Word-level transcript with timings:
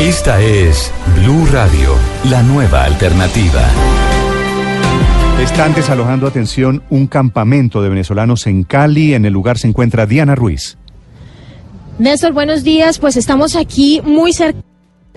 Esta 0.00 0.42
es 0.42 0.92
Blue 1.14 1.46
Radio, 1.46 1.94
la 2.28 2.42
nueva 2.42 2.84
alternativa. 2.84 3.62
Están 5.40 5.74
desalojando, 5.74 6.26
atención, 6.26 6.82
un 6.90 7.06
campamento 7.06 7.80
de 7.80 7.88
venezolanos 7.88 8.46
en 8.46 8.64
Cali. 8.64 9.14
En 9.14 9.24
el 9.24 9.32
lugar 9.32 9.56
se 9.56 9.68
encuentra 9.68 10.04
Diana 10.04 10.34
Ruiz. 10.34 10.76
Néstor, 11.98 12.34
buenos 12.34 12.62
días. 12.62 12.98
Pues 12.98 13.16
estamos 13.16 13.56
aquí 13.56 14.02
muy 14.04 14.34
cerca 14.34 14.60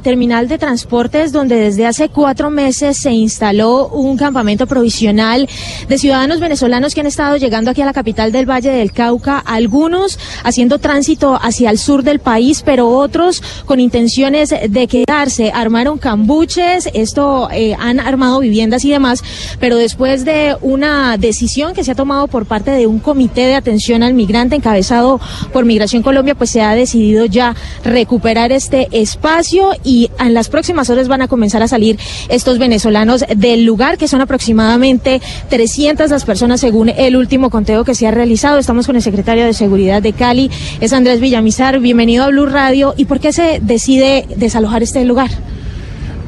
terminal 0.03 0.47
de 0.47 0.57
transportes 0.57 1.31
donde 1.31 1.55
desde 1.55 1.85
hace 1.85 2.09
cuatro 2.09 2.49
meses 2.49 2.97
se 2.97 3.11
instaló 3.11 3.87
un 3.87 4.17
campamento 4.17 4.67
provisional 4.67 5.47
de 5.87 5.97
ciudadanos 5.97 6.39
venezolanos 6.39 6.93
que 6.93 7.01
han 7.01 7.07
estado 7.07 7.37
llegando 7.37 7.71
aquí 7.71 7.81
a 7.81 7.85
la 7.85 7.93
capital 7.93 8.31
del 8.31 8.49
Valle 8.49 8.71
del 8.71 8.91
Cauca, 8.91 9.39
algunos 9.39 10.19
haciendo 10.43 10.79
tránsito 10.79 11.37
hacia 11.41 11.69
el 11.69 11.77
sur 11.77 12.03
del 12.03 12.19
país, 12.19 12.61
pero 12.65 12.89
otros 12.89 13.43
con 13.65 13.79
intenciones 13.79 14.49
de 14.49 14.87
quedarse. 14.87 15.51
Armaron 15.53 15.97
cambuches, 15.97 16.89
esto 16.93 17.49
eh, 17.51 17.75
han 17.79 17.99
armado 17.99 18.39
viviendas 18.39 18.85
y 18.85 18.91
demás, 18.91 19.23
pero 19.59 19.77
después 19.77 20.25
de 20.25 20.55
una 20.61 21.17
decisión 21.17 21.73
que 21.73 21.83
se 21.83 21.91
ha 21.91 21.95
tomado 21.95 22.27
por 22.27 22.45
parte 22.45 22.71
de 22.71 22.87
un 22.87 22.99
comité 22.99 23.41
de 23.41 23.55
atención 23.55 24.03
al 24.03 24.13
migrante 24.13 24.55
encabezado 24.55 25.19
por 25.51 25.65
Migración 25.65 26.03
Colombia, 26.03 26.35
pues 26.35 26.49
se 26.49 26.61
ha 26.61 26.75
decidido 26.75 27.25
ya 27.25 27.55
recuperar 27.83 28.51
este 28.51 28.87
espacio 28.91 29.71
en 30.19 30.33
las 30.33 30.49
próximas 30.49 30.89
horas 30.89 31.07
van 31.07 31.21
a 31.21 31.27
comenzar 31.27 31.63
a 31.63 31.67
salir 31.67 31.97
estos 32.29 32.59
venezolanos 32.59 33.25
del 33.35 33.65
lugar, 33.65 33.97
que 33.97 34.07
son 34.07 34.21
aproximadamente 34.21 35.21
300 35.49 36.09
las 36.09 36.25
personas 36.25 36.61
según 36.61 36.89
el 36.89 37.15
último 37.15 37.49
conteo 37.49 37.83
que 37.83 37.95
se 37.95 38.07
ha 38.07 38.11
realizado. 38.11 38.57
Estamos 38.57 38.85
con 38.85 38.95
el 38.95 39.01
secretario 39.01 39.45
de 39.45 39.53
Seguridad 39.53 40.01
de 40.01 40.13
Cali, 40.13 40.51
es 40.79 40.93
Andrés 40.93 41.19
Villamizar. 41.19 41.79
Bienvenido 41.79 42.23
a 42.23 42.27
Blue 42.27 42.45
Radio. 42.45 42.93
¿Y 42.97 43.05
por 43.05 43.19
qué 43.19 43.33
se 43.33 43.59
decide 43.61 44.25
desalojar 44.35 44.83
este 44.83 45.03
lugar? 45.05 45.29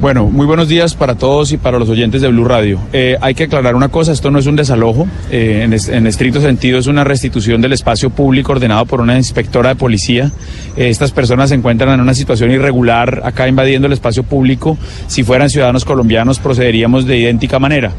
Bueno, 0.02 0.26
muy 0.26 0.48
buenos 0.48 0.68
días 0.68 0.96
para 0.96 1.14
todos 1.14 1.52
y 1.52 1.58
para 1.58 1.78
los 1.78 1.88
oyentes 1.88 2.24
de 2.24 2.28
Blue 2.28 2.44
Radio. 2.44 2.80
Eh, 2.92 3.18
hay 3.22 3.36
que 3.36 3.44
aclarar 3.44 3.76
una 3.76 3.90
cosa, 3.90 4.12
esto 4.12 4.32
no 4.32 4.40
es 4.40 4.48
un 4.48 4.56
desalojo, 4.56 5.08
eh, 5.30 5.62
en, 5.62 6.08
estricto 6.08 6.42
sentido 6.42 6.80
es 6.80 6.88
una 6.88 7.04
restitución 7.04 7.62
del 7.62 7.74
espacio 7.74 8.10
público 8.10 8.52
ordenado 8.52 8.88
por 8.88 9.00
una 9.00 9.16
inspectora 9.16 9.70
de 9.70 9.76
policía. 9.76 10.32
Eh, 10.76 10.90
estas 10.90 11.12
personas 11.12 11.50
se 11.50 11.56
encuentran 11.56 11.94
en 11.94 12.00
una 12.00 12.16
situación 12.16 12.50
irregular 12.50 13.22
acá 13.24 13.48
invadiendo 13.48 13.86
el 13.86 13.94
espacio 13.94 14.24
público. 14.24 14.76
Si 15.06 15.22
fueran 15.22 15.52
ciudadanos 15.52 15.86
colombianos 15.86 16.40
procederíamos 16.40 17.06
de 17.06 17.20
idéntica 17.20 17.60
manera. 17.60 17.92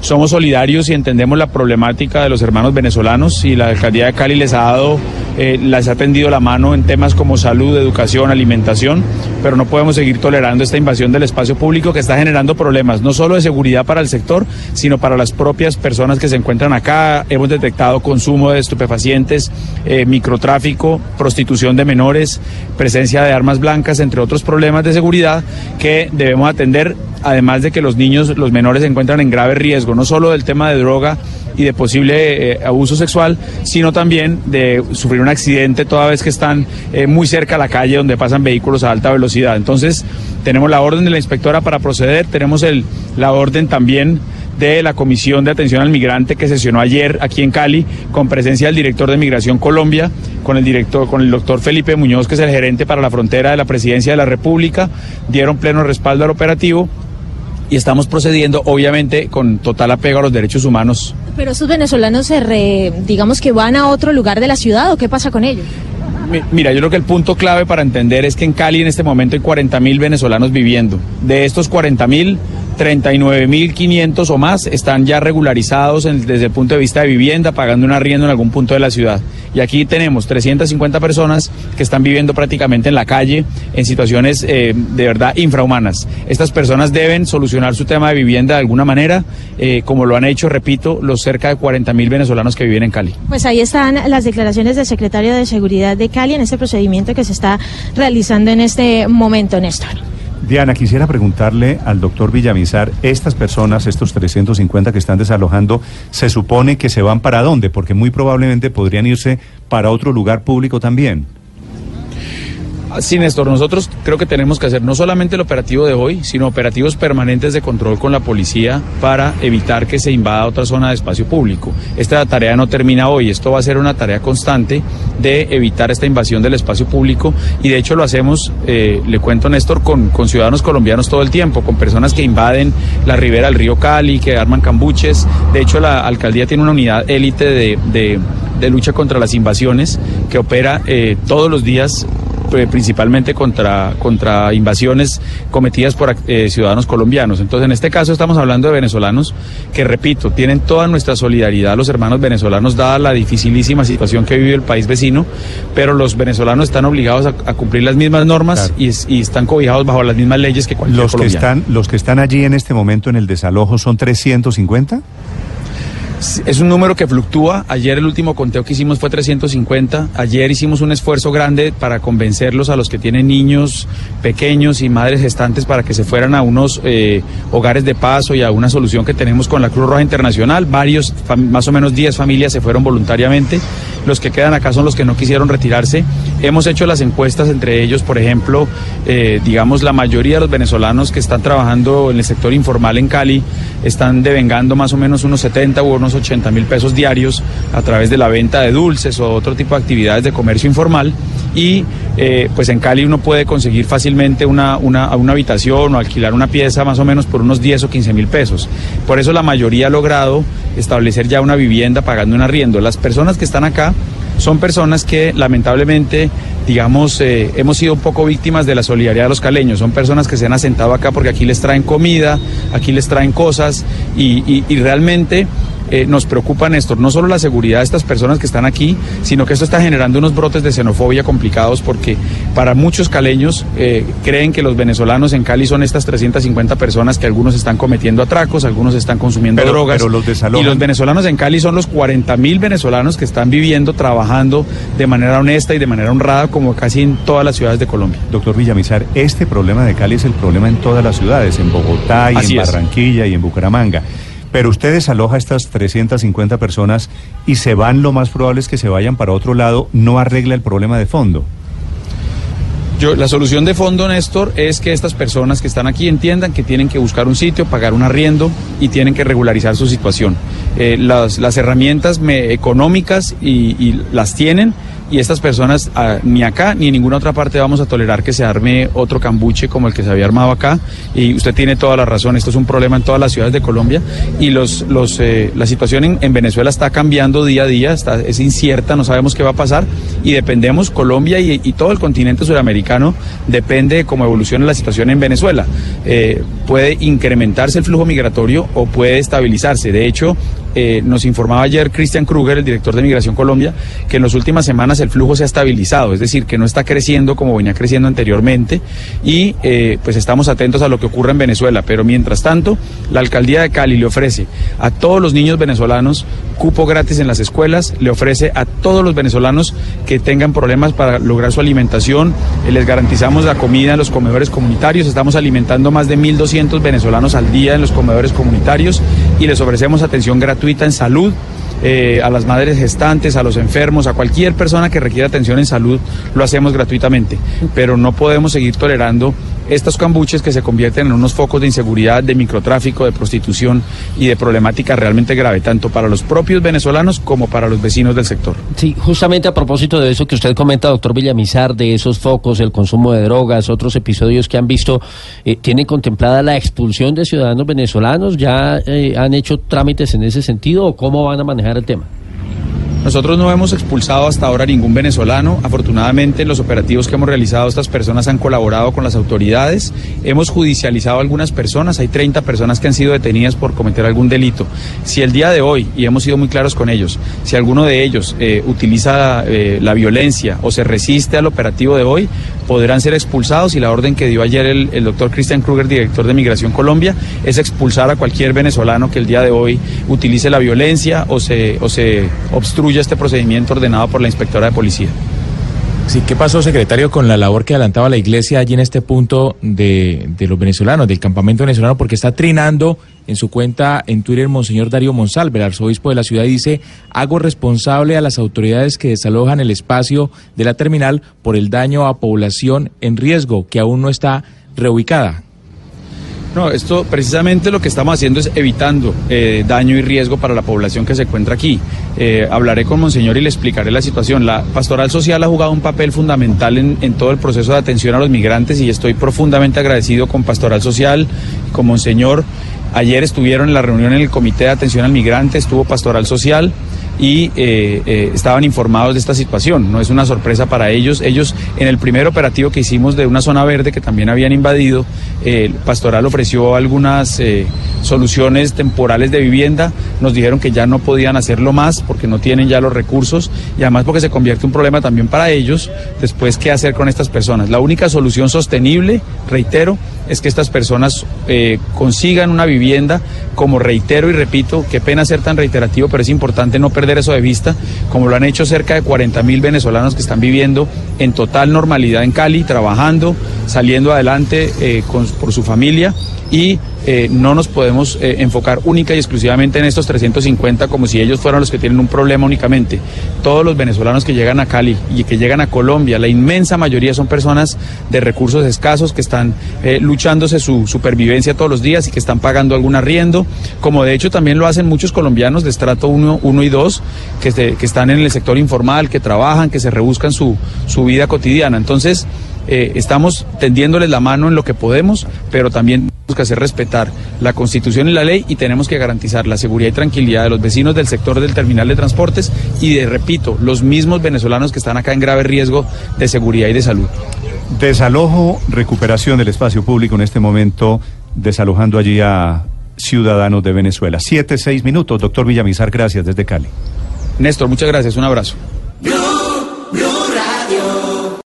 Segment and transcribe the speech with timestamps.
[0.00, 4.34] Somos solidarios y entendemos la problemática de los hermanos venezolanos y la alcaldía de Cali
[4.34, 4.98] les ha dado,
[5.42, 9.02] eh, les ha tendido la mano en temas como salud, educación, alimentación,
[9.42, 13.14] pero no podemos seguir tolerando esta invasión del espacio público que está generando problemas, no
[13.14, 17.24] solo de seguridad para el sector, sino para las propias personas que se encuentran acá.
[17.30, 19.50] Hemos detectado consumo de estupefacientes,
[19.86, 22.38] eh, microtráfico, prostitución de menores,
[22.76, 25.42] presencia de armas blancas, entre otros problemas de seguridad
[25.78, 29.94] que debemos atender además de que los niños, los menores se encuentran en grave riesgo,
[29.94, 31.18] no solo del tema de droga
[31.60, 36.30] y de posible eh, abuso sexual, sino también de sufrir un accidente toda vez que
[36.30, 39.56] están eh, muy cerca a la calle donde pasan vehículos a alta velocidad.
[39.56, 40.04] Entonces,
[40.42, 42.84] tenemos la orden de la inspectora para proceder, tenemos el,
[43.18, 44.20] la orden también
[44.58, 48.68] de la Comisión de Atención al Migrante que sesionó ayer aquí en Cali con presencia
[48.68, 50.10] del director de Migración Colombia,
[50.42, 53.50] con el director, con el doctor Felipe Muñoz, que es el gerente para la frontera
[53.50, 54.88] de la Presidencia de la República,
[55.28, 56.88] dieron pleno respaldo al operativo
[57.70, 61.14] y estamos procediendo obviamente con total apego a los derechos humanos.
[61.36, 64.96] Pero esos venezolanos se re, digamos que van a otro lugar de la ciudad o
[64.96, 65.64] qué pasa con ellos?
[66.52, 69.02] Mira, yo creo que el punto clave para entender es que en Cali en este
[69.02, 70.98] momento hay 40 mil venezolanos viviendo.
[71.22, 72.38] De estos 40 mil,
[72.80, 77.92] 39.500 o más están ya regularizados desde el punto de vista de vivienda, pagando un
[77.92, 79.20] arriendo en algún punto de la ciudad.
[79.52, 84.72] Y aquí tenemos 350 personas que están viviendo prácticamente en la calle en situaciones eh,
[84.74, 86.08] de verdad infrahumanas.
[86.26, 89.24] Estas personas deben solucionar su tema de vivienda de alguna manera,
[89.58, 93.14] eh, como lo han hecho, repito, los cerca de 40.000 venezolanos que viven en Cali.
[93.28, 97.24] Pues ahí están las declaraciones del secretario de Seguridad de Cali en este procedimiento que
[97.24, 97.58] se está
[97.94, 100.19] realizando en este momento, Néstor.
[100.50, 105.80] Diana, quisiera preguntarle al doctor Villamizar, estas personas, estos 350 que están desalojando,
[106.10, 107.70] ¿se supone que se van para dónde?
[107.70, 111.26] Porque muy probablemente podrían irse para otro lugar público también.
[112.98, 116.48] Sí, Néstor, nosotros creo que tenemos que hacer no solamente el operativo de hoy, sino
[116.48, 120.94] operativos permanentes de control con la policía para evitar que se invada otra zona de
[120.94, 121.72] espacio público.
[121.96, 124.82] Esta tarea no termina hoy, esto va a ser una tarea constante
[125.20, 129.48] de evitar esta invasión del espacio público y de hecho lo hacemos, eh, le cuento
[129.48, 132.72] Néstor, con, con ciudadanos colombianos todo el tiempo, con personas que invaden
[133.06, 135.26] la ribera del río Cali, que arman cambuches.
[135.52, 138.18] De hecho, la alcaldía tiene una unidad élite de, de,
[138.58, 142.06] de lucha contra las invasiones que opera eh, todos los días
[142.50, 145.20] principalmente contra, contra invasiones
[145.50, 147.40] cometidas por eh, ciudadanos colombianos.
[147.40, 149.34] Entonces, en este caso estamos hablando de venezolanos
[149.72, 154.54] que, repito, tienen toda nuestra solidaridad los hermanos venezolanos, dada la dificilísima situación que vive
[154.54, 155.26] el país vecino,
[155.74, 160.02] pero los venezolanos están obligados a, cumplir las mismas normas y, y, están cobijados bajo
[160.02, 163.10] las mismas leyes que cualquier los que están Los que están allí en este momento
[163.10, 165.00] en el desalojo son 350?
[166.20, 167.64] Es un número que fluctúa.
[167.66, 170.08] Ayer el último conteo que hicimos fue 350.
[170.14, 173.88] Ayer hicimos un esfuerzo grande para convencerlos a los que tienen niños
[174.20, 177.22] pequeños y madres gestantes para que se fueran a unos eh,
[177.52, 180.66] hogares de paso y a una solución que tenemos con la Cruz Roja Internacional.
[180.66, 183.58] Varios, más o menos 10 familias se fueron voluntariamente.
[184.06, 186.04] Los que quedan acá son los que no quisieron retirarse.
[186.42, 188.66] Hemos hecho las encuestas entre ellos, por ejemplo,
[189.06, 193.08] eh, digamos, la mayoría de los venezolanos que están trabajando en el sector informal en
[193.08, 193.42] Cali
[193.84, 197.42] están devengando más o menos unos 70 u unos 80 mil pesos diarios
[197.74, 201.12] a través de la venta de dulces o otro tipo de actividades de comercio informal
[201.54, 201.84] y
[202.16, 206.46] eh, pues en Cali uno puede conseguir fácilmente una, una, una, habitación o alquilar una
[206.46, 208.68] pieza más o menos por unos 10 o 15 mil pesos.
[209.06, 210.44] Por eso la mayoría ha logrado
[210.76, 212.80] establecer ya una vivienda pagando un arriendo.
[212.80, 213.94] Las personas que están acá
[214.38, 216.30] son personas que lamentablemente
[216.66, 219.80] digamos, eh, hemos sido un poco víctimas de la solidaridad de los caleños.
[219.80, 222.38] Son personas que se han asentado acá porque aquí les traen comida,
[222.72, 223.84] aquí les traen cosas
[224.16, 225.48] y, y realmente
[225.90, 229.46] eh, nos preocupa, Néstor, no solo la seguridad de estas personas que están aquí, sino
[229.46, 232.16] que esto está generando unos brotes de xenofobia complicados porque
[232.54, 237.26] para muchos caleños eh, creen que los venezolanos en Cali son estas 350 personas que
[237.26, 240.00] algunos están cometiendo atracos, algunos están consumiendo drogas.
[240.02, 244.64] los y los venezolanos en Cali son los 40 mil venezolanos que están viviendo, trabajando
[244.98, 248.20] de manera honesta y de manera honrada como casi en todas las ciudades de Colombia.
[248.30, 252.30] Doctor Villamizar, este problema de Cali es el problema en todas las ciudades, en Bogotá
[252.32, 254.02] y en Barranquilla y en Bucaramanga.
[254.52, 257.08] Pero ustedes aloja a estas 350 personas
[257.46, 260.54] y se van, lo más probable es que se vayan para otro lado, no arregla
[260.54, 261.44] el problema de fondo.
[262.98, 266.62] Yo, la solución de fondo, Néstor, es que estas personas que están aquí entiendan que
[266.62, 270.36] tienen que buscar un sitio, pagar un arriendo y tienen que regularizar su situación.
[270.76, 274.74] Eh, las, las, herramientas económicas y las tienen
[275.10, 278.32] y estas personas ah, ni acá ni en ninguna otra parte vamos a tolerar que
[278.32, 280.78] se arme otro cambuche como el que se había armado acá.
[281.14, 283.60] Y usted tiene toda la razón, esto es un problema en todas las ciudades de
[283.60, 284.00] Colombia.
[284.38, 288.38] Y los, los, eh, la situación en, Venezuela está cambiando día a día, está, es
[288.38, 289.84] incierta, no sabemos qué va a pasar.
[290.22, 293.14] Y dependemos, Colombia y, todo el continente sudamericano
[293.46, 295.66] depende de cómo evolucione la situación en Venezuela.
[296.04, 299.90] Eh, puede incrementarse el flujo migratorio o puede estabilizarse.
[299.90, 300.36] De hecho,
[300.76, 303.74] eh, nos informaba ayer Christian Kruger, el director de Migración Colombia,
[304.08, 306.84] que en las últimas semanas el flujo se ha estabilizado, es decir, que no está
[306.84, 308.80] creciendo como venía creciendo anteriormente
[309.24, 311.82] y eh, pues estamos atentos a lo que ocurre en Venezuela.
[311.82, 312.78] Pero mientras tanto,
[313.10, 314.46] la alcaldía de Cali le ofrece
[314.78, 316.24] a todos los niños venezolanos
[316.56, 319.74] cupo gratis en las escuelas, le ofrece a todos los venezolanos
[320.06, 322.32] que tengan problemas para lograr su alimentación,
[322.70, 327.50] les garantizamos la comida en los comedores comunitarios, estamos alimentando más de 1.200 venezolanos al
[327.52, 329.00] día en los comedores comunitarios
[329.38, 331.32] y les ofrecemos atención gratuita en salud
[331.82, 335.64] eh, a las madres gestantes, a los enfermos, a cualquier persona que requiera atención en
[335.64, 335.98] salud,
[336.34, 337.38] lo hacemos gratuitamente.
[337.74, 339.32] Pero no podemos seguir tolerando
[339.70, 343.82] estos cambuches que se convierten en unos focos de inseguridad, de microtráfico, de prostitución
[344.18, 348.24] y de problemática realmente grave, tanto para los propios venezolanos como para los vecinos del
[348.24, 348.56] sector.
[348.76, 352.72] Sí, justamente a propósito de eso que usted comenta, doctor Villamizar, de esos focos, el
[352.72, 355.00] consumo de drogas, otros episodios que han visto,
[355.44, 358.36] eh, ¿tienen contemplada la expulsión de ciudadanos venezolanos?
[358.36, 362.04] ¿Ya eh, han hecho trámites en ese sentido o cómo van a manejar el tema?
[363.04, 365.58] Nosotros no hemos expulsado hasta ahora ningún venezolano.
[365.62, 369.94] Afortunadamente, en los operativos que hemos realizado, estas personas han colaborado con las autoridades.
[370.22, 371.98] Hemos judicializado a algunas personas.
[371.98, 374.66] Hay 30 personas que han sido detenidas por cometer algún delito.
[375.04, 378.04] Si el día de hoy, y hemos sido muy claros con ellos, si alguno de
[378.04, 382.28] ellos eh, utiliza eh, la violencia o se resiste al operativo de hoy,
[382.70, 386.32] podrán ser expulsados y la orden que dio ayer el, doctor Christian Kruger, director de
[386.32, 389.76] Migración Colombia, es expulsar a cualquier venezolano que el día de hoy
[390.06, 394.72] utilice la violencia o se, o se obstruya este procedimiento ordenado por la inspectora de
[394.72, 395.08] policía.
[396.10, 399.56] Sí, ¿qué pasó, secretario, con la labor que adelantaba la iglesia allí en este punto
[399.62, 401.96] de, de los venezolanos, del campamento venezolano?
[401.96, 402.98] Porque está trinando
[403.28, 406.80] en su cuenta en Twitter Monseñor Darío Monsalve, el arzobispo de la ciudad, dice,
[407.10, 412.08] hago responsable a las autoridades que desalojan el espacio de la terminal por el daño
[412.08, 414.42] a población en riesgo que aún no está
[414.74, 415.44] reubicada.
[416.54, 420.62] No, esto precisamente lo que estamos haciendo es evitando eh, daño y riesgo para la
[420.62, 421.78] población que se encuentra aquí.
[422.16, 424.46] Eh, hablaré con Monseñor y le explicaré la situación.
[424.46, 428.18] La pastoral social ha jugado un papel fundamental en, todo el proceso de atención a
[428.18, 431.28] los migrantes y estoy profundamente agradecido con pastoral social,
[431.70, 432.44] con Monseñor.
[432.94, 436.72] Ayer estuvieron en la reunión en el Comité de Atención al Migrante, estuvo pastoral social
[437.20, 439.92] y eh, eh, estaban informados de esta situación.
[439.92, 441.20] No es una sorpresa para ellos.
[441.20, 445.04] Ellos, en el primer operativo que hicimos de una zona verde que también habían invadido,
[445.44, 447.66] el Pastoral ofreció algunas eh,
[448.02, 449.92] soluciones temporales de vivienda.
[450.20, 453.82] Nos dijeron que ya no podían hacerlo más porque no tienen ya los recursos y
[453.82, 455.90] además porque se convierte un problema también para ellos
[456.20, 457.70] después qué hacer con estas personas.
[457.70, 461.26] La única solución sostenible, reitero, es que estas personas
[461.94, 463.20] consigan una vivienda,
[463.54, 467.32] como reitero y repito, qué pena ser tan reiterativo, pero es importante no perder eso
[467.32, 467.74] de vista,
[468.10, 470.88] como lo han hecho cerca de 40 mil venezolanos que están viviendo
[471.18, 473.34] en total normalidad en Cali, trabajando,
[473.66, 475.02] saliendo adelante eh,
[475.40, 476.14] por su familia
[476.50, 481.20] y eh, no nos podemos eh, enfocar única y exclusivamente en estos 350 como si
[481.20, 483.00] ellos fueran los que tienen un problema únicamente.
[483.42, 487.14] Todos los venezolanos que llegan a Cali y que llegan a Colombia, la inmensa mayoría
[487.14, 487.78] son personas
[488.10, 492.38] de recursos escasos que están eh, luchándose su supervivencia todos los días y que están
[492.38, 493.46] pagando algún arriendo,
[493.80, 497.02] como de hecho también lo hacen muchos colombianos de estrato 1, 1 y 2
[497.40, 501.26] que, que están en el sector informal, que trabajan, que se rebuscan su, su vida
[501.26, 501.76] cotidiana.
[501.76, 502.26] Entonces,
[502.70, 507.10] Eh, estamos tendiéndoles la mano en lo que podemos, pero también tenemos que hacer respetar
[507.40, 510.60] la Constitución y la ley y tenemos que garantizar la seguridad y tranquilidad de los
[510.60, 514.96] vecinos del sector del terminal de transportes y de, repito, los mismos venezolanos que están
[514.96, 515.84] acá en grave riesgo
[516.16, 517.08] de seguridad y de salud.
[517.80, 521.00] Desalojo, recuperación del espacio público en este momento,
[521.34, 524.20] desalojando allí a ciudadanos de Venezuela.
[524.20, 525.20] Siete, seis minutos.
[525.20, 526.68] Doctor Villamizar, gracias desde Cali.
[527.40, 528.16] Néstor, muchas gracias.
[528.16, 528.54] Un abrazo.